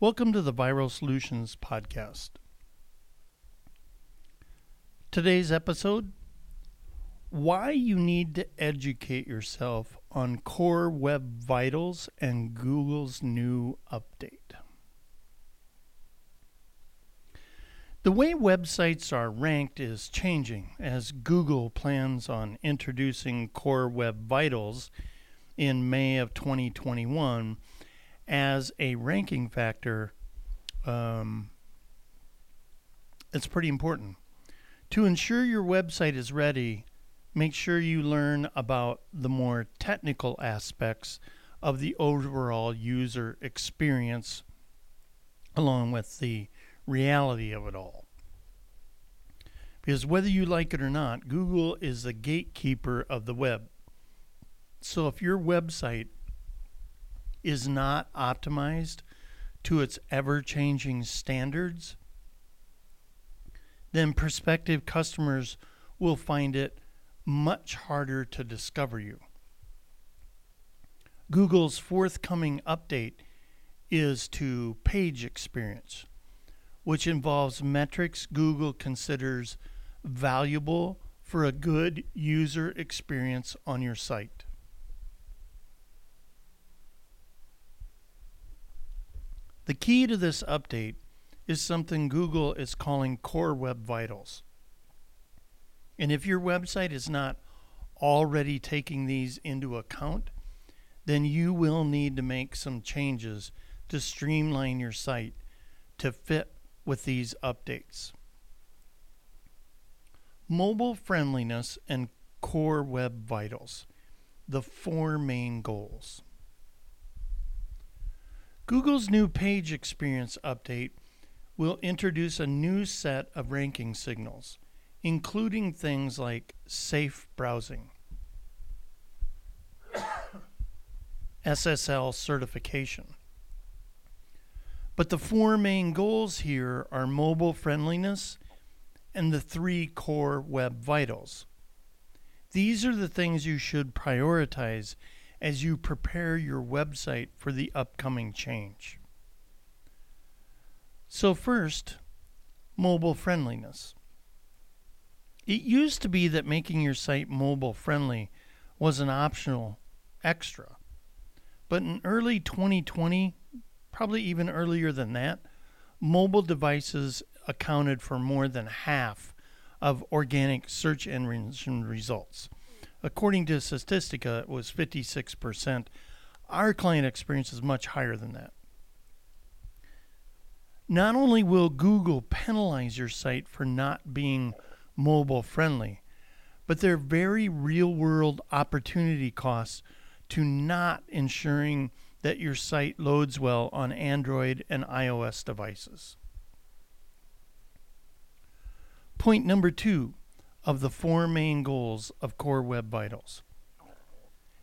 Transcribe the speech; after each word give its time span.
Welcome 0.00 0.32
to 0.34 0.42
the 0.42 0.54
Viral 0.54 0.92
Solutions 0.92 1.56
Podcast. 1.60 2.30
Today's 5.10 5.50
episode 5.50 6.12
Why 7.30 7.72
you 7.72 7.96
need 7.96 8.36
to 8.36 8.46
educate 8.58 9.26
yourself 9.26 9.98
on 10.12 10.38
Core 10.38 10.88
Web 10.88 11.42
Vitals 11.42 12.08
and 12.18 12.54
Google's 12.54 13.24
new 13.24 13.76
update. 13.92 14.54
The 18.04 18.12
way 18.12 18.34
websites 18.34 19.12
are 19.12 19.32
ranked 19.32 19.80
is 19.80 20.08
changing 20.08 20.76
as 20.78 21.10
Google 21.10 21.70
plans 21.70 22.28
on 22.28 22.56
introducing 22.62 23.48
Core 23.48 23.88
Web 23.88 24.28
Vitals 24.28 24.92
in 25.56 25.90
May 25.90 26.18
of 26.18 26.34
2021 26.34 27.56
as 28.28 28.70
a 28.78 28.94
ranking 28.94 29.48
factor. 29.48 30.12
Um, 30.84 31.50
it's 33.32 33.46
pretty 33.46 33.68
important. 33.68 34.16
To 34.90 35.04
ensure 35.04 35.44
your 35.44 35.62
website 35.62 36.14
is 36.14 36.32
ready, 36.32 36.84
make 37.34 37.54
sure 37.54 37.78
you 37.78 38.02
learn 38.02 38.48
about 38.54 39.00
the 39.12 39.28
more 39.28 39.66
technical 39.78 40.36
aspects 40.40 41.18
of 41.62 41.80
the 41.80 41.96
overall 41.98 42.74
user 42.74 43.36
experience 43.40 44.42
along 45.56 45.90
with 45.90 46.18
the 46.20 46.48
reality 46.86 47.52
of 47.52 47.66
it 47.66 47.74
all. 47.74 48.04
Because 49.82 50.06
whether 50.06 50.28
you 50.28 50.44
like 50.44 50.72
it 50.74 50.82
or 50.82 50.90
not, 50.90 51.28
Google 51.28 51.76
is 51.80 52.02
the 52.02 52.12
gatekeeper 52.12 53.06
of 53.08 53.24
the 53.26 53.34
web. 53.34 53.68
So 54.80 55.08
if 55.08 55.20
your 55.20 55.38
website 55.38 56.08
is 57.48 57.68
not 57.68 58.12
optimized 58.12 58.98
to 59.64 59.80
its 59.80 59.98
ever 60.10 60.42
changing 60.42 61.02
standards, 61.02 61.96
then 63.92 64.12
prospective 64.12 64.84
customers 64.84 65.56
will 65.98 66.16
find 66.16 66.54
it 66.54 66.78
much 67.24 67.74
harder 67.74 68.24
to 68.24 68.44
discover 68.44 69.00
you. 69.00 69.18
Google's 71.30 71.78
forthcoming 71.78 72.60
update 72.66 73.14
is 73.90 74.28
to 74.28 74.76
page 74.84 75.24
experience 75.24 76.06
which 76.88 77.06
involves 77.06 77.62
metrics 77.62 78.24
Google 78.24 78.72
considers 78.72 79.58
valuable 80.02 80.98
for 81.20 81.44
a 81.44 81.52
good 81.52 82.02
user 82.14 82.72
experience 82.76 83.54
on 83.66 83.82
your 83.82 83.94
site. 83.94 84.46
The 89.68 89.74
key 89.74 90.06
to 90.06 90.16
this 90.16 90.42
update 90.44 90.94
is 91.46 91.60
something 91.60 92.08
Google 92.08 92.54
is 92.54 92.74
calling 92.74 93.18
Core 93.18 93.52
Web 93.54 93.84
Vitals. 93.84 94.42
And 95.98 96.10
if 96.10 96.24
your 96.24 96.40
website 96.40 96.90
is 96.90 97.10
not 97.10 97.36
already 98.00 98.58
taking 98.58 99.04
these 99.04 99.36
into 99.44 99.76
account, 99.76 100.30
then 101.04 101.26
you 101.26 101.52
will 101.52 101.84
need 101.84 102.16
to 102.16 102.22
make 102.22 102.56
some 102.56 102.80
changes 102.80 103.52
to 103.90 104.00
streamline 104.00 104.80
your 104.80 104.90
site 104.90 105.34
to 105.98 106.12
fit 106.12 106.50
with 106.86 107.04
these 107.04 107.34
updates. 107.44 108.12
Mobile 110.48 110.94
friendliness 110.94 111.78
and 111.86 112.08
core 112.40 112.82
web 112.82 113.22
vitals, 113.26 113.86
the 114.48 114.62
four 114.62 115.18
main 115.18 115.60
goals. 115.60 116.22
Google's 118.68 119.08
new 119.08 119.28
page 119.28 119.72
experience 119.72 120.36
update 120.44 120.90
will 121.56 121.78
introduce 121.80 122.38
a 122.38 122.46
new 122.46 122.84
set 122.84 123.30
of 123.34 123.50
ranking 123.50 123.94
signals, 123.94 124.58
including 125.02 125.72
things 125.72 126.18
like 126.18 126.54
safe 126.66 127.26
browsing, 127.34 127.88
SSL 131.46 132.12
certification, 132.12 133.14
but 134.96 135.08
the 135.08 135.16
four 135.16 135.56
main 135.56 135.94
goals 135.94 136.40
here 136.40 136.86
are 136.92 137.06
mobile 137.06 137.54
friendliness 137.54 138.36
and 139.14 139.32
the 139.32 139.40
three 139.40 139.86
core 139.86 140.42
web 140.42 140.78
vitals. 140.78 141.46
These 142.52 142.84
are 142.84 142.94
the 142.94 143.08
things 143.08 143.46
you 143.46 143.56
should 143.56 143.94
prioritize 143.94 144.94
as 145.40 145.62
you 145.62 145.76
prepare 145.76 146.36
your 146.36 146.62
website 146.62 147.28
for 147.36 147.52
the 147.52 147.70
upcoming 147.74 148.32
change. 148.32 148.98
So, 151.08 151.34
first, 151.34 151.96
mobile 152.76 153.14
friendliness. 153.14 153.94
It 155.46 155.62
used 155.62 156.02
to 156.02 156.08
be 156.08 156.28
that 156.28 156.44
making 156.44 156.82
your 156.82 156.94
site 156.94 157.28
mobile 157.28 157.72
friendly 157.72 158.30
was 158.78 159.00
an 159.00 159.08
optional 159.08 159.78
extra. 160.22 160.76
But 161.68 161.82
in 161.82 162.00
early 162.04 162.40
2020, 162.40 163.34
probably 163.90 164.22
even 164.22 164.50
earlier 164.50 164.92
than 164.92 165.14
that, 165.14 165.40
mobile 166.00 166.42
devices 166.42 167.22
accounted 167.46 168.02
for 168.02 168.18
more 168.18 168.46
than 168.46 168.66
half 168.66 169.34
of 169.80 170.04
organic 170.12 170.68
search 170.68 171.06
engine 171.06 171.84
results. 171.84 172.48
According 173.02 173.46
to 173.46 173.54
Statistica, 173.54 174.40
it 174.40 174.48
was 174.48 174.72
56%. 174.72 175.86
Our 176.48 176.74
client 176.74 177.06
experience 177.06 177.52
is 177.52 177.62
much 177.62 177.86
higher 177.88 178.16
than 178.16 178.32
that. 178.32 178.52
Not 180.88 181.14
only 181.14 181.42
will 181.42 181.68
Google 181.68 182.22
penalize 182.22 182.96
your 182.96 183.10
site 183.10 183.46
for 183.46 183.64
not 183.64 184.14
being 184.14 184.54
mobile 184.96 185.42
friendly, 185.42 186.00
but 186.66 186.80
there 186.80 186.94
are 186.94 186.98
very 186.98 187.48
real 187.48 187.94
world 187.94 188.40
opportunity 188.50 189.30
costs 189.30 189.82
to 190.30 190.44
not 190.44 191.02
ensuring 191.08 191.90
that 192.22 192.38
your 192.38 192.54
site 192.54 192.98
loads 192.98 193.38
well 193.38 193.68
on 193.72 193.92
Android 193.92 194.64
and 194.68 194.84
iOS 194.84 195.44
devices. 195.44 196.16
Point 199.18 199.44
number 199.46 199.70
two 199.70 200.14
of 200.68 200.80
the 200.80 200.90
four 200.90 201.26
main 201.26 201.62
goals 201.62 202.12
of 202.20 202.36
Core 202.36 202.60
Web 202.60 202.90
Vitals. 202.90 203.42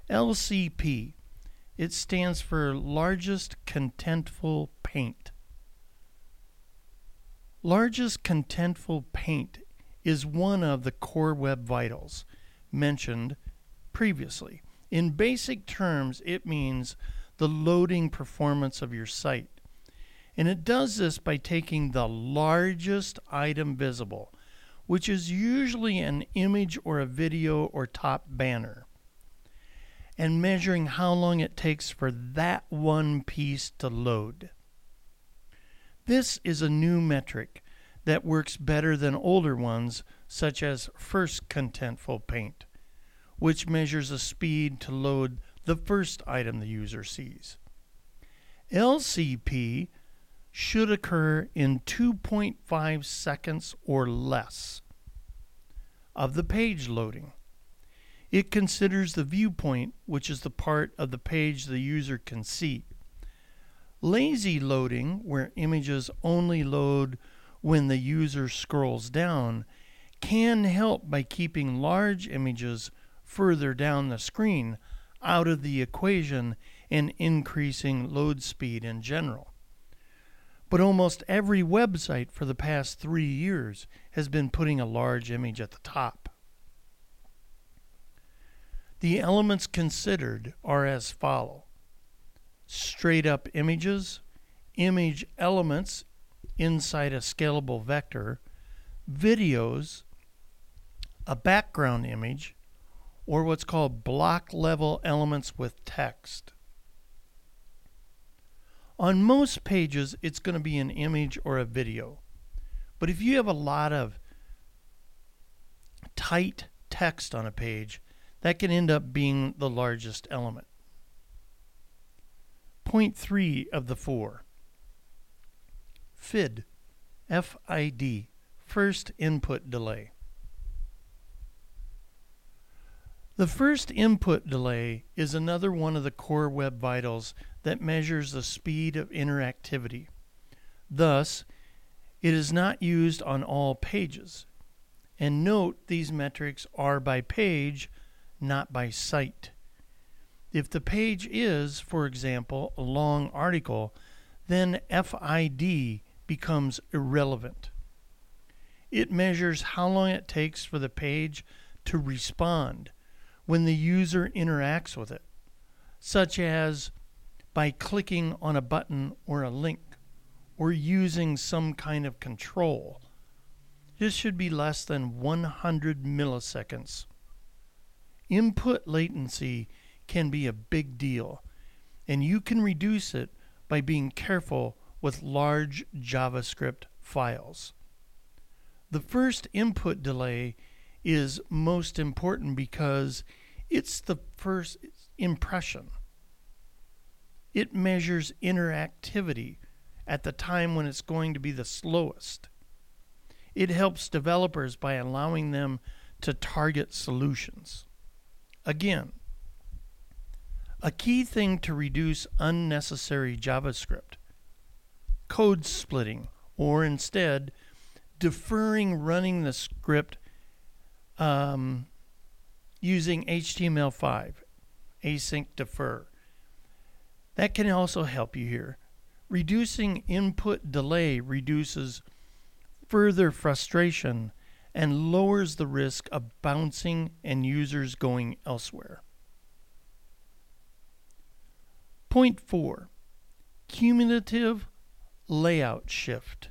LCP. 0.07 1.15
It 1.79 1.91
stands 1.93 2.41
for 2.41 2.75
Largest 2.75 3.55
Contentful 3.65 4.69
Paint. 4.83 5.31
Largest 7.63 8.21
Contentful 8.21 9.05
Paint 9.13 9.57
is 10.03 10.27
one 10.27 10.63
of 10.63 10.83
the 10.83 10.91
Core 10.91 11.33
Web 11.33 11.65
Vitals 11.65 12.23
mentioned 12.71 13.35
previously. 13.91 14.61
In 14.91 15.09
basic 15.09 15.65
terms, 15.65 16.21
it 16.23 16.45
means 16.45 16.95
the 17.37 17.47
loading 17.47 18.11
performance 18.11 18.83
of 18.83 18.93
your 18.93 19.07
site. 19.07 19.49
And 20.37 20.47
it 20.47 20.63
does 20.63 20.97
this 20.97 21.17
by 21.17 21.37
taking 21.37 21.91
the 21.91 22.07
largest 22.07 23.17
item 23.31 23.75
visible, 23.75 24.34
which 24.87 25.09
is 25.09 25.31
usually 25.31 25.99
an 25.99 26.23
image 26.35 26.77
or 26.83 26.99
a 26.99 27.05
video 27.05 27.65
or 27.65 27.87
top 27.87 28.25
banner, 28.27 28.85
and 30.17 30.41
measuring 30.41 30.85
how 30.85 31.11
long 31.11 31.39
it 31.39 31.57
takes 31.57 31.89
for 31.89 32.11
that 32.11 32.63
one 32.69 33.23
piece 33.23 33.71
to 33.71 33.89
load. 33.89 34.49
This 36.05 36.39
is 36.43 36.61
a 36.61 36.69
new 36.69 37.01
metric 37.01 37.63
that 38.05 38.23
works 38.23 38.57
better 38.57 38.95
than 38.95 39.15
older 39.15 39.55
ones, 39.55 40.03
such 40.27 40.61
as 40.61 40.89
First 40.95 41.49
Contentful 41.49 42.27
Paint, 42.27 42.65
which 43.37 43.67
measures 43.67 44.09
the 44.09 44.19
speed 44.19 44.79
to 44.81 44.91
load 44.91 45.39
the 45.65 45.75
first 45.75 46.21
item 46.27 46.59
the 46.59 46.67
user 46.67 47.03
sees. 47.03 47.57
LCP 48.71 49.89
should 50.57 50.89
occur 50.89 51.49
in 51.53 51.81
2.5 51.81 53.03
seconds 53.03 53.75
or 53.85 54.07
less 54.07 54.81
of 56.15 56.33
the 56.33 56.45
page 56.45 56.87
loading. 56.87 57.33
It 58.31 58.51
considers 58.51 59.13
the 59.13 59.25
viewpoint, 59.25 59.95
which 60.05 60.29
is 60.29 60.39
the 60.39 60.49
part 60.49 60.93
of 60.97 61.11
the 61.11 61.17
page 61.17 61.65
the 61.65 61.79
user 61.79 62.17
can 62.17 62.45
see. 62.45 62.85
Lazy 63.99 64.57
loading, 64.57 65.19
where 65.25 65.51
images 65.57 66.09
only 66.23 66.63
load 66.63 67.17
when 67.59 67.89
the 67.89 67.97
user 67.97 68.47
scrolls 68.47 69.09
down, 69.09 69.65
can 70.21 70.63
help 70.63 71.09
by 71.09 71.23
keeping 71.23 71.81
large 71.81 72.29
images 72.29 72.91
further 73.25 73.73
down 73.73 74.07
the 74.07 74.17
screen 74.17 74.77
out 75.21 75.49
of 75.49 75.63
the 75.63 75.81
equation 75.81 76.55
and 76.89 77.13
increasing 77.17 78.09
load 78.13 78.41
speed 78.41 78.85
in 78.85 79.01
general. 79.01 79.51
But 80.75 80.81
almost 80.81 81.23
every 81.29 81.63
website 81.63 82.31
for 82.31 82.43
the 82.43 82.53
past 82.53 82.99
three 82.99 83.23
years 83.23 83.87
has 84.11 84.27
been 84.27 84.49
putting 84.49 84.81
a 84.81 84.85
large 84.85 85.31
image 85.31 85.61
at 85.61 85.71
the 85.71 85.79
top. 85.83 86.27
The 88.99 89.21
elements 89.21 89.67
considered 89.67 90.53
are 90.65 90.85
as 90.85 91.13
follow 91.13 91.63
straight 92.67 93.25
up 93.25 93.47
images, 93.53 94.19
image 94.75 95.25
elements 95.37 96.03
inside 96.57 97.13
a 97.13 97.19
scalable 97.19 97.81
vector, 97.81 98.41
videos, 99.09 100.03
a 101.25 101.37
background 101.37 102.05
image, 102.05 102.53
or 103.25 103.45
what's 103.45 103.63
called 103.63 104.03
block 104.03 104.49
level 104.51 104.99
elements 105.05 105.57
with 105.57 105.85
text. 105.85 106.51
On 108.97 109.21
most 109.21 109.63
pages, 109.63 110.15
it's 110.21 110.39
going 110.39 110.53
to 110.53 110.59
be 110.59 110.77
an 110.77 110.89
image 110.89 111.37
or 111.43 111.57
a 111.57 111.65
video. 111.65 112.19
But 112.97 113.09
if 113.09 113.21
you 113.21 113.35
have 113.35 113.47
a 113.47 113.53
lot 113.53 113.91
of 113.91 114.19
tight 116.15 116.65
text 116.89 117.35
on 117.35 117.45
a 117.45 117.51
page, 117.51 118.01
that 118.41 118.59
can 118.59 118.71
end 118.71 118.89
up 118.89 119.11
being 119.11 119.55
the 119.57 119.69
largest 119.69 120.27
element. 120.31 120.67
Point 122.85 123.17
three 123.17 123.67
of 123.73 123.87
the 123.87 123.95
four. 123.95 124.45
FID, 126.13 126.63
F-I-D, 127.29 128.29
first 128.65 129.11
input 129.17 129.69
delay. 129.69 130.11
The 133.37 133.47
first 133.47 133.91
input 133.91 134.47
delay 134.47 135.03
is 135.17 135.33
another 135.33 135.71
one 135.71 135.97
of 135.97 136.03
the 136.03 136.11
core 136.11 136.49
web 136.49 136.79
vitals 136.79 137.33
that 137.65 137.81
measures 137.81 138.31
the 138.31 138.43
speed 138.43 138.95
of 138.95 139.09
interactivity. 139.09 140.05
Thus, 140.87 141.45
it 142.21 142.31
is 142.31 142.53
not 142.53 142.81
used 142.81 143.23
on 143.23 143.43
all 143.43 143.73
pages. 143.73 144.45
And 145.19 145.43
note 145.43 145.87
these 145.87 146.11
metrics 146.11 146.67
are 146.75 146.99
by 146.99 147.21
page, 147.21 147.89
not 148.39 148.71
by 148.71 148.91
site. 148.91 149.49
If 150.51 150.69
the 150.69 150.79
page 150.79 151.27
is, 151.31 151.79
for 151.79 152.05
example, 152.05 152.71
a 152.77 152.83
long 152.83 153.31
article, 153.33 153.95
then 154.47 154.79
FID 154.91 156.01
becomes 156.27 156.79
irrelevant. 156.93 157.71
It 158.91 159.11
measures 159.11 159.61
how 159.73 159.87
long 159.87 160.09
it 160.09 160.27
takes 160.27 160.63
for 160.63 160.77
the 160.77 160.87
page 160.87 161.43
to 161.85 161.97
respond 161.97 162.91
when 163.47 163.65
the 163.65 163.75
user 163.75 164.29
interacts 164.35 164.95
with 164.95 165.09
it, 165.09 165.23
such 165.99 166.37
as 166.37 166.91
by 167.55 167.71
clicking 167.71 168.35
on 168.41 168.57
a 168.57 168.61
button 168.61 169.15
or 169.25 169.41
a 169.41 169.49
link 169.49 169.79
or 170.57 170.71
using 170.73 171.37
some 171.37 171.73
kind 171.73 172.05
of 172.05 172.19
control. 172.19 173.01
This 173.97 174.13
should 174.13 174.37
be 174.37 174.49
less 174.49 174.83
than 174.83 175.19
100 175.21 176.03
milliseconds. 176.03 177.05
Input 178.29 178.85
latency 178.85 179.69
can 180.05 180.29
be 180.29 180.45
a 180.45 180.53
big 180.53 180.97
deal, 180.97 181.43
and 182.07 182.23
you 182.23 182.41
can 182.41 182.61
reduce 182.61 183.15
it 183.15 183.29
by 183.69 183.79
being 183.79 184.11
careful 184.11 184.77
with 185.01 185.23
large 185.23 185.85
JavaScript 185.95 186.83
files. 186.99 187.73
The 188.91 188.99
first 188.99 189.47
input 189.53 190.03
delay 190.03 190.57
is 191.05 191.39
most 191.49 191.99
important 191.99 192.57
because 192.57 193.23
it's 193.69 194.01
the 194.01 194.17
first 194.35 194.77
impression. 195.17 195.89
It 197.55 197.73
measures 197.73 198.33
interactivity 198.43 199.55
at 200.05 200.23
the 200.23 200.33
time 200.33 200.75
when 200.75 200.85
it's 200.85 201.01
going 201.01 201.33
to 201.33 201.39
be 201.39 201.53
the 201.53 201.63
slowest. 201.63 202.49
It 203.55 203.69
helps 203.69 204.09
developers 204.09 204.75
by 204.75 204.95
allowing 204.95 205.51
them 205.51 205.79
to 206.19 206.33
target 206.33 206.93
solutions. 206.93 207.85
Again, 208.65 209.13
a 210.81 210.91
key 210.91 211.23
thing 211.23 211.57
to 211.59 211.73
reduce 211.73 212.27
unnecessary 212.39 213.37
JavaScript 213.37 214.17
code 215.29 215.65
splitting, 215.65 216.27
or 216.57 216.83
instead, 216.83 217.53
deferring 218.19 218.95
running 218.95 219.43
the 219.43 219.53
script 219.53 220.17
um, 221.17 221.87
using 222.81 223.23
HTML5, 223.25 224.33
async 225.03 225.47
defer. 225.55 226.07
That 227.35 227.53
can 227.53 227.69
also 227.69 228.03
help 228.03 228.35
you 228.35 228.47
here. 228.47 228.77
Reducing 229.29 230.03
input 230.07 230.71
delay 230.71 231.19
reduces 231.19 232.01
further 232.87 233.31
frustration 233.31 234.31
and 234.73 235.11
lowers 235.11 235.55
the 235.55 235.67
risk 235.67 236.07
of 236.11 236.41
bouncing 236.41 237.11
and 237.23 237.45
users 237.45 237.95
going 237.95 238.37
elsewhere. 238.45 239.01
Point 242.09 242.39
4 242.39 242.89
Cumulative 243.67 244.67
Layout 245.27 245.89
Shift. 245.89 246.49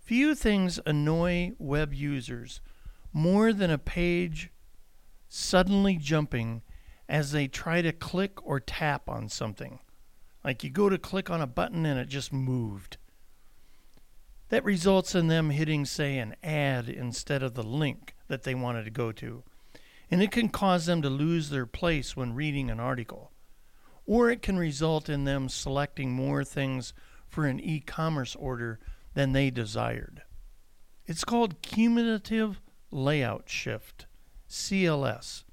Few 0.00 0.34
things 0.34 0.80
annoy 0.86 1.52
web 1.58 1.92
users 1.92 2.60
more 3.12 3.52
than 3.52 3.70
a 3.70 3.78
page 3.78 4.50
suddenly 5.28 5.96
jumping 5.96 6.62
as 7.08 7.32
they 7.32 7.48
try 7.48 7.80
to 7.82 7.92
click 7.92 8.44
or 8.46 8.60
tap 8.60 9.08
on 9.08 9.28
something. 9.28 9.80
Like 10.44 10.62
you 10.62 10.70
go 10.70 10.88
to 10.88 10.98
click 10.98 11.30
on 11.30 11.40
a 11.40 11.46
button 11.46 11.86
and 11.86 11.98
it 11.98 12.08
just 12.08 12.32
moved. 12.32 12.98
That 14.50 14.64
results 14.64 15.14
in 15.14 15.28
them 15.28 15.50
hitting, 15.50 15.84
say, 15.84 16.18
an 16.18 16.34
ad 16.42 16.88
instead 16.88 17.42
of 17.42 17.54
the 17.54 17.62
link 17.62 18.14
that 18.28 18.44
they 18.44 18.54
wanted 18.54 18.84
to 18.84 18.90
go 18.90 19.12
to. 19.12 19.42
And 20.10 20.22
it 20.22 20.30
can 20.30 20.48
cause 20.48 20.86
them 20.86 21.02
to 21.02 21.10
lose 21.10 21.50
their 21.50 21.66
place 21.66 22.16
when 22.16 22.34
reading 22.34 22.70
an 22.70 22.80
article. 22.80 23.32
Or 24.06 24.30
it 24.30 24.40
can 24.40 24.58
result 24.58 25.10
in 25.10 25.24
them 25.24 25.50
selecting 25.50 26.12
more 26.12 26.44
things 26.44 26.94
for 27.26 27.44
an 27.44 27.60
e 27.60 27.80
commerce 27.80 28.34
order 28.34 28.80
than 29.12 29.32
they 29.32 29.50
desired. 29.50 30.22
It's 31.06 31.24
called 31.24 31.60
cumulative 31.60 32.60
layout 32.90 33.50
shift, 33.50 34.06
CLS, 34.48 35.44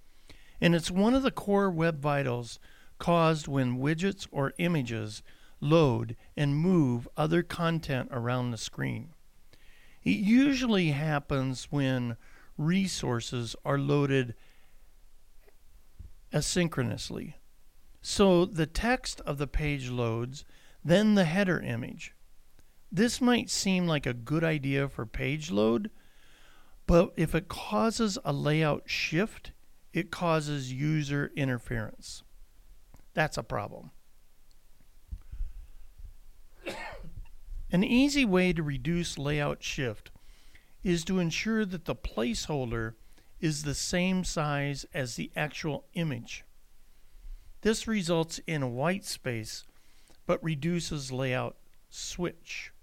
and 0.62 0.76
it's 0.76 0.92
one 0.92 1.14
of 1.14 1.24
the 1.24 1.32
core 1.32 1.70
web 1.70 2.00
vitals 2.00 2.60
caused 3.00 3.48
when 3.48 3.80
widgets 3.80 4.28
or 4.32 4.54
images 4.58 5.22
load 5.60 6.16
and 6.36 6.56
move 6.56 7.08
other 7.18 7.44
content 7.44 8.10
around 8.12 8.52
the 8.52 8.58
screen. 8.58 9.10
It 10.04 10.18
usually 10.18 10.92
happens 10.92 11.68
when 11.72 12.18
resources 12.58 13.56
are 13.66 13.78
loaded 13.78 14.36
asynchronously. 16.32 17.34
So 18.02 18.46
the 18.46 18.68
text 18.68 19.20
of 19.22 19.38
the 19.38 19.48
page 19.48 19.90
loads, 19.90 20.46
then 20.84 21.16
the 21.16 21.26
header 21.26 21.60
image. 21.60 22.14
This 22.92 23.20
might 23.20 23.50
seem 23.50 23.88
like 23.88 24.06
a 24.06 24.14
good 24.14 24.44
idea 24.44 24.88
for 24.88 25.06
page 25.06 25.50
load, 25.50 25.90
but 26.86 27.12
if 27.18 27.34
it 27.34 27.48
causes 27.48 28.20
a 28.24 28.32
layout 28.32 28.84
shift, 28.86 29.52
it 29.96 30.12
causes 30.12 30.74
user 30.74 31.32
interference. 31.38 32.22
That's 33.14 33.38
a 33.38 33.44
problem. 33.44 33.92
An 37.72 37.86
easy 37.86 38.26
way 38.26 38.52
to 38.52 38.62
reduce 38.62 39.18
layout 39.18 39.64
shift 39.64 40.12
is 40.84 41.06
to 41.06 41.20
ensure 41.20 41.64
that 41.64 41.86
the 41.86 41.96
placeholder 41.96 42.96
is 43.40 43.64
the 43.64 43.74
same 43.74 44.26
size 44.26 44.86
as 44.94 45.16
the 45.16 45.32
actual 45.34 45.86
image. 45.94 46.44
This 47.62 47.88
results 47.88 48.42
in 48.46 48.76
white 48.76 49.06
space 49.06 49.64
but 50.26 50.44
reduces 50.44 51.14
layout 51.14 51.56
switch. 51.90 52.74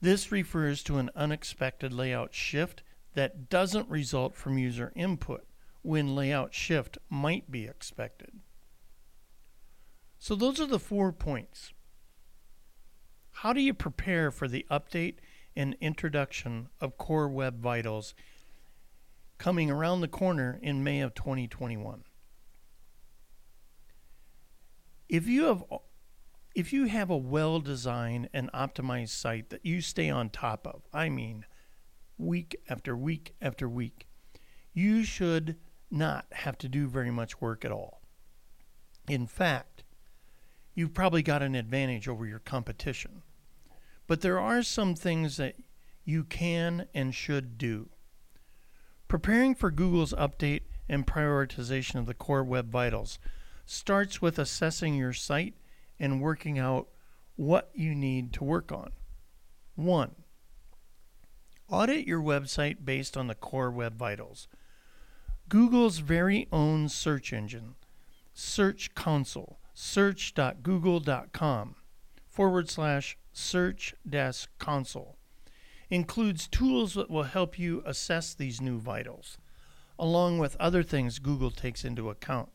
This 0.00 0.32
refers 0.32 0.82
to 0.82 0.98
an 0.98 1.10
unexpected 1.14 1.92
layout 1.92 2.34
shift 2.34 2.82
that 3.14 3.48
doesn't 3.48 3.88
result 3.88 4.34
from 4.34 4.58
user 4.58 4.92
input 4.94 5.44
when 5.82 6.14
layout 6.14 6.54
shift 6.54 6.98
might 7.10 7.50
be 7.50 7.66
expected. 7.66 8.40
So 10.18 10.34
those 10.34 10.60
are 10.60 10.66
the 10.66 10.78
four 10.78 11.12
points. 11.12 11.72
How 13.32 13.52
do 13.52 13.60
you 13.60 13.74
prepare 13.74 14.30
for 14.30 14.46
the 14.46 14.64
update 14.70 15.16
and 15.56 15.76
introduction 15.80 16.68
of 16.80 16.96
Core 16.96 17.28
Web 17.28 17.60
Vitals 17.60 18.14
coming 19.38 19.70
around 19.70 20.00
the 20.00 20.08
corner 20.08 20.60
in 20.62 20.84
May 20.84 21.00
of 21.00 21.14
2021? 21.14 22.04
If 25.08 25.26
you 25.26 25.44
have 25.46 25.64
if 26.54 26.72
you 26.72 26.84
have 26.84 27.10
a 27.10 27.16
well-designed 27.16 28.28
and 28.32 28.52
optimized 28.52 29.08
site 29.08 29.50
that 29.50 29.64
you 29.64 29.80
stay 29.80 30.10
on 30.10 30.28
top 30.28 30.66
of, 30.66 30.82
I 30.92 31.08
mean 31.08 31.46
week 32.22 32.56
after 32.68 32.96
week 32.96 33.34
after 33.42 33.68
week, 33.68 34.06
you 34.72 35.04
should 35.04 35.56
not 35.90 36.26
have 36.32 36.56
to 36.58 36.68
do 36.68 36.86
very 36.86 37.10
much 37.10 37.40
work 37.40 37.64
at 37.64 37.72
all. 37.72 38.00
In 39.08 39.26
fact, 39.26 39.84
you've 40.74 40.94
probably 40.94 41.22
got 41.22 41.42
an 41.42 41.54
advantage 41.54 42.08
over 42.08 42.26
your 42.26 42.38
competition. 42.38 43.22
But 44.06 44.20
there 44.20 44.40
are 44.40 44.62
some 44.62 44.94
things 44.94 45.36
that 45.36 45.56
you 46.04 46.24
can 46.24 46.86
and 46.94 47.14
should 47.14 47.58
do. 47.58 47.90
Preparing 49.08 49.54
for 49.54 49.70
Google's 49.70 50.14
update 50.14 50.62
and 50.88 51.06
prioritization 51.06 51.96
of 51.96 52.06
the 52.06 52.14
core 52.14 52.44
web 52.44 52.70
vitals 52.70 53.18
starts 53.66 54.22
with 54.22 54.38
assessing 54.38 54.94
your 54.94 55.12
site 55.12 55.54
and 56.00 56.20
working 56.20 56.58
out 56.58 56.88
what 57.36 57.70
you 57.74 57.94
need 57.94 58.32
to 58.32 58.44
work 58.44 58.72
on. 58.72 58.90
1. 59.76 60.14
Audit 61.72 62.06
your 62.06 62.20
website 62.20 62.84
based 62.84 63.16
on 63.16 63.28
the 63.28 63.34
core 63.34 63.70
web 63.70 63.96
vitals. 63.96 64.46
Google's 65.48 66.00
very 66.00 66.46
own 66.52 66.90
search 66.90 67.32
engine, 67.32 67.76
Search 68.34 68.94
Console, 68.94 69.58
search.google.com 69.72 71.76
forward 72.28 72.68
slash 72.68 73.16
search 73.32 73.94
dash 74.06 74.48
console, 74.58 75.16
includes 75.88 76.46
tools 76.46 76.92
that 76.92 77.10
will 77.10 77.22
help 77.22 77.58
you 77.58 77.82
assess 77.86 78.34
these 78.34 78.60
new 78.60 78.78
vitals, 78.78 79.38
along 79.98 80.36
with 80.36 80.58
other 80.60 80.82
things 80.82 81.18
Google 81.18 81.50
takes 81.50 81.86
into 81.86 82.10
account. 82.10 82.50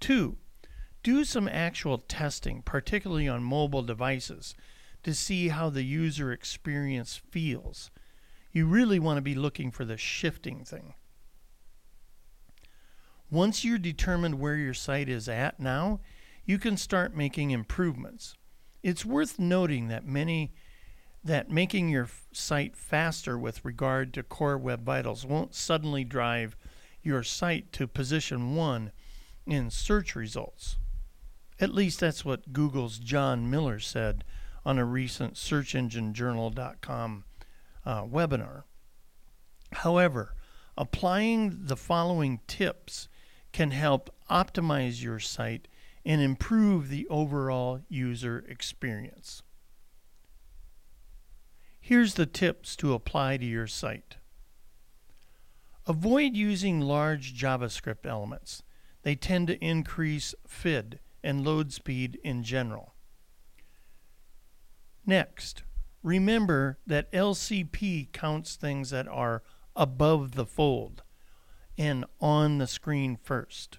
Two, 0.00 0.38
do 1.02 1.22
some 1.22 1.48
actual 1.48 1.98
testing, 1.98 2.62
particularly 2.62 3.28
on 3.28 3.42
mobile 3.42 3.82
devices, 3.82 4.54
to 5.04 5.14
see 5.14 5.48
how 5.48 5.70
the 5.70 5.82
user 5.82 6.32
experience 6.32 7.20
feels. 7.30 7.90
You 8.52 8.66
really 8.66 8.98
want 8.98 9.18
to 9.18 9.22
be 9.22 9.34
looking 9.34 9.70
for 9.70 9.84
the 9.84 9.96
shifting 9.96 10.64
thing. 10.64 10.94
Once 13.30 13.64
you're 13.64 13.78
determined 13.78 14.38
where 14.38 14.56
your 14.56 14.74
site 14.74 15.08
is 15.08 15.28
at 15.28 15.58
now, 15.58 16.00
you 16.44 16.58
can 16.58 16.76
start 16.76 17.16
making 17.16 17.50
improvements. 17.50 18.34
It's 18.82 19.04
worth 19.04 19.38
noting 19.38 19.88
that 19.88 20.06
many 20.06 20.52
that 21.24 21.50
making 21.50 21.88
your 21.88 22.06
site 22.32 22.76
faster 22.76 23.38
with 23.38 23.64
regard 23.64 24.12
to 24.12 24.22
core 24.22 24.58
web 24.58 24.84
vitals 24.84 25.24
won't 25.24 25.54
suddenly 25.54 26.04
drive 26.04 26.54
your 27.02 27.22
site 27.22 27.72
to 27.72 27.86
position 27.86 28.54
1 28.54 28.92
in 29.46 29.70
search 29.70 30.14
results. 30.14 30.76
At 31.58 31.74
least 31.74 31.98
that's 31.98 32.26
what 32.26 32.52
Google's 32.52 32.98
John 32.98 33.48
Mueller 33.48 33.78
said 33.78 34.22
on 34.64 34.78
a 34.78 34.84
recent 34.84 35.34
searchenginejournal.com 35.34 37.24
uh, 37.84 38.02
webinar. 38.04 38.64
However, 39.72 40.34
applying 40.76 41.66
the 41.66 41.76
following 41.76 42.40
tips 42.46 43.08
can 43.52 43.70
help 43.70 44.14
optimize 44.30 45.02
your 45.02 45.20
site 45.20 45.68
and 46.04 46.20
improve 46.20 46.88
the 46.88 47.06
overall 47.08 47.80
user 47.88 48.44
experience. 48.48 49.42
Here's 51.80 52.14
the 52.14 52.26
tips 52.26 52.76
to 52.76 52.94
apply 52.94 53.36
to 53.36 53.44
your 53.44 53.66
site. 53.66 54.16
Avoid 55.86 56.34
using 56.34 56.80
large 56.80 57.34
JavaScript 57.34 58.06
elements. 58.06 58.62
They 59.02 59.14
tend 59.14 59.48
to 59.48 59.62
increase 59.62 60.34
FID 60.46 60.98
and 61.22 61.44
load 61.44 61.72
speed 61.72 62.18
in 62.24 62.42
general. 62.42 62.93
Next, 65.06 65.62
remember 66.02 66.78
that 66.86 67.12
LCP 67.12 68.12
counts 68.12 68.56
things 68.56 68.90
that 68.90 69.08
are 69.08 69.42
above 69.76 70.32
the 70.32 70.46
fold 70.46 71.02
and 71.76 72.04
on 72.20 72.58
the 72.58 72.66
screen 72.66 73.16
first. 73.16 73.78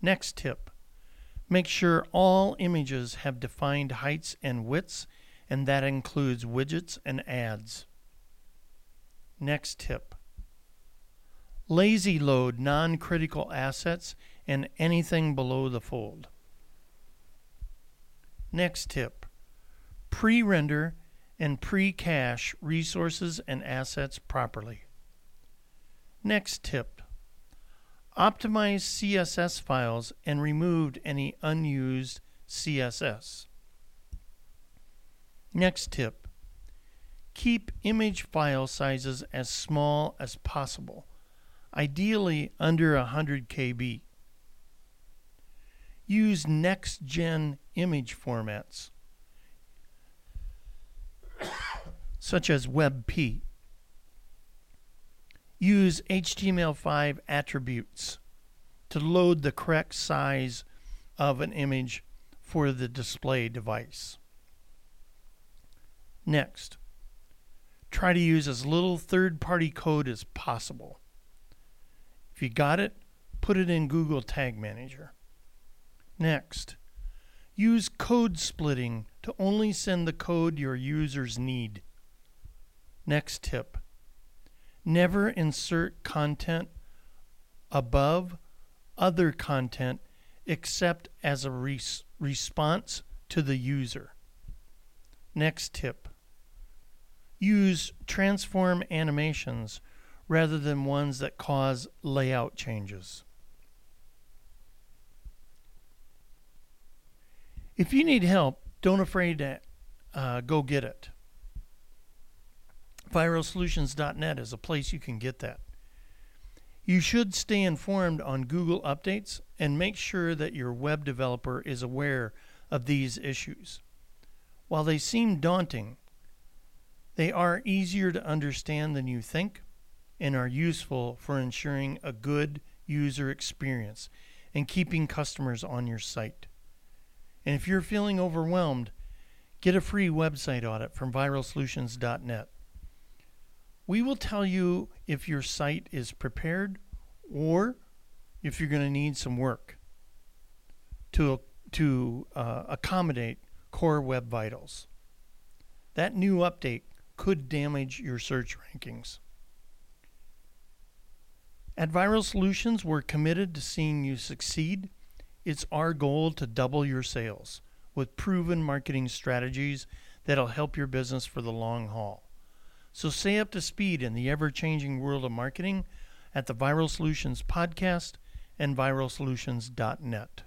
Next 0.00 0.36
tip 0.36 0.70
Make 1.52 1.68
sure 1.68 2.06
all 2.12 2.56
images 2.58 3.16
have 3.16 3.38
defined 3.38 3.92
heights 3.92 4.36
and 4.42 4.64
widths, 4.64 5.06
and 5.50 5.68
that 5.68 5.84
includes 5.84 6.46
widgets 6.46 6.96
and 7.04 7.22
ads. 7.28 7.84
Next 9.38 9.78
tip. 9.78 10.14
Lazy 11.68 12.18
load 12.18 12.58
non-critical 12.58 13.52
assets 13.52 14.14
and 14.46 14.66
anything 14.78 15.34
below 15.34 15.68
the 15.68 15.82
fold. 15.82 16.28
Next 18.50 18.88
tip. 18.88 19.21
Pre-render 20.12 20.94
and 21.40 21.60
pre-cache 21.60 22.54
resources 22.60 23.40
and 23.48 23.64
assets 23.64 24.20
properly. 24.20 24.82
Next 26.22 26.62
tip 26.62 27.02
optimize 28.16 28.82
CSS 28.82 29.60
files 29.60 30.12
and 30.24 30.40
removed 30.40 31.00
any 31.04 31.34
unused 31.42 32.20
CSS. 32.48 33.46
Next 35.52 35.90
tip 35.90 36.28
keep 37.34 37.72
image 37.82 38.22
file 38.22 38.66
sizes 38.66 39.24
as 39.32 39.48
small 39.48 40.14
as 40.20 40.36
possible, 40.36 41.06
ideally 41.74 42.52
under 42.60 42.94
100 42.94 43.48
KB. 43.48 44.02
Use 46.06 46.46
next 46.46 47.04
gen 47.04 47.58
image 47.74 48.16
formats 48.16 48.90
such 52.32 52.48
as 52.48 52.66
WebP 52.66 53.42
use 55.58 56.00
HTML5 56.08 57.18
attributes 57.28 58.20
to 58.88 58.98
load 58.98 59.42
the 59.42 59.52
correct 59.52 59.94
size 59.94 60.64
of 61.18 61.42
an 61.42 61.52
image 61.52 62.02
for 62.40 62.72
the 62.72 62.88
display 62.88 63.50
device. 63.50 64.16
Next, 66.24 66.78
try 67.90 68.14
to 68.14 68.18
use 68.18 68.48
as 68.48 68.64
little 68.64 68.96
third 68.96 69.38
party 69.38 69.68
code 69.68 70.08
as 70.08 70.24
possible. 70.24 71.00
If 72.34 72.40
you 72.40 72.48
got 72.48 72.80
it, 72.80 72.96
put 73.42 73.58
it 73.58 73.68
in 73.68 73.88
Google 73.88 74.22
Tag 74.22 74.58
Manager. 74.58 75.12
Next, 76.18 76.76
use 77.54 77.90
code 77.90 78.38
splitting 78.38 79.04
to 79.22 79.34
only 79.38 79.70
send 79.70 80.08
the 80.08 80.14
code 80.14 80.58
your 80.58 80.76
users 80.76 81.38
need. 81.38 81.82
Next 83.06 83.42
tip 83.42 83.78
Never 84.84 85.28
insert 85.28 86.02
content 86.02 86.68
above 87.70 88.36
other 88.98 89.32
content 89.32 90.00
except 90.44 91.08
as 91.22 91.44
a 91.44 91.50
res- 91.50 92.04
response 92.18 93.02
to 93.28 93.42
the 93.42 93.56
user. 93.56 94.14
Next 95.34 95.72
tip 95.72 96.08
use 97.38 97.92
transform 98.06 98.84
animations 98.90 99.80
rather 100.28 100.58
than 100.58 100.84
ones 100.84 101.18
that 101.18 101.38
cause 101.38 101.88
layout 102.02 102.54
changes. 102.54 103.24
If 107.76 107.92
you 107.92 108.04
need 108.04 108.22
help, 108.22 108.62
don't 108.80 109.00
afraid 109.00 109.38
to 109.38 109.60
uh, 110.14 110.40
go 110.42 110.62
get 110.62 110.84
it. 110.84 111.10
ViralSolutions.net 113.12 114.38
is 114.38 114.52
a 114.52 114.58
place 114.58 114.92
you 114.92 114.98
can 114.98 115.18
get 115.18 115.38
that. 115.40 115.60
You 116.84 117.00
should 117.00 117.34
stay 117.34 117.62
informed 117.62 118.20
on 118.20 118.44
Google 118.44 118.80
updates 118.82 119.40
and 119.58 119.78
make 119.78 119.96
sure 119.96 120.34
that 120.34 120.54
your 120.54 120.72
web 120.72 121.04
developer 121.04 121.60
is 121.60 121.82
aware 121.82 122.32
of 122.70 122.86
these 122.86 123.18
issues. 123.18 123.80
While 124.66 124.82
they 124.82 124.98
seem 124.98 125.36
daunting, 125.36 125.98
they 127.14 127.30
are 127.30 127.62
easier 127.64 128.10
to 128.10 128.26
understand 128.26 128.96
than 128.96 129.06
you 129.06 129.20
think 129.20 129.62
and 130.18 130.34
are 130.34 130.48
useful 130.48 131.16
for 131.20 131.38
ensuring 131.38 131.98
a 132.02 132.12
good 132.12 132.60
user 132.86 133.30
experience 133.30 134.08
and 134.54 134.66
keeping 134.66 135.06
customers 135.06 135.62
on 135.62 135.86
your 135.86 135.98
site. 135.98 136.46
And 137.44 137.54
if 137.54 137.68
you're 137.68 137.80
feeling 137.80 138.18
overwhelmed, 138.18 138.90
get 139.60 139.76
a 139.76 139.80
free 139.80 140.08
website 140.08 140.64
audit 140.64 140.94
from 140.94 141.12
viralsolutions.net. 141.12 142.48
We 143.86 144.02
will 144.02 144.16
tell 144.16 144.46
you 144.46 144.88
if 145.06 145.28
your 145.28 145.42
site 145.42 145.88
is 145.90 146.12
prepared 146.12 146.78
or 147.32 147.76
if 148.42 148.60
you're 148.60 148.68
going 148.68 148.82
to 148.82 148.90
need 148.90 149.16
some 149.16 149.36
work 149.36 149.78
to, 151.12 151.40
to 151.72 152.26
uh, 152.34 152.64
accommodate 152.68 153.38
core 153.70 154.00
web 154.00 154.28
vitals. 154.28 154.86
That 155.94 156.14
new 156.14 156.38
update 156.38 156.82
could 157.16 157.48
damage 157.48 158.00
your 158.00 158.18
search 158.18 158.56
rankings. 158.58 159.18
At 161.76 161.90
Viral 161.90 162.24
Solutions, 162.24 162.84
we're 162.84 163.02
committed 163.02 163.54
to 163.54 163.60
seeing 163.60 164.04
you 164.04 164.16
succeed. 164.16 164.90
It's 165.44 165.66
our 165.72 165.94
goal 165.94 166.32
to 166.32 166.46
double 166.46 166.84
your 166.84 167.02
sales 167.02 167.62
with 167.94 168.16
proven 168.16 168.62
marketing 168.62 169.08
strategies 169.08 169.86
that'll 170.24 170.48
help 170.48 170.76
your 170.76 170.86
business 170.86 171.26
for 171.26 171.42
the 171.42 171.52
long 171.52 171.88
haul. 171.88 172.31
So 172.92 173.08
stay 173.08 173.38
up 173.38 173.50
to 173.52 173.60
speed 173.60 174.02
in 174.02 174.14
the 174.14 174.28
ever 174.28 174.50
changing 174.50 175.00
world 175.00 175.24
of 175.24 175.32
marketing 175.32 175.86
at 176.34 176.46
the 176.46 176.54
Viral 176.54 176.90
Solutions 176.90 177.42
Podcast 177.42 178.14
and 178.58 178.76
viralsolutions.net. 178.76 180.42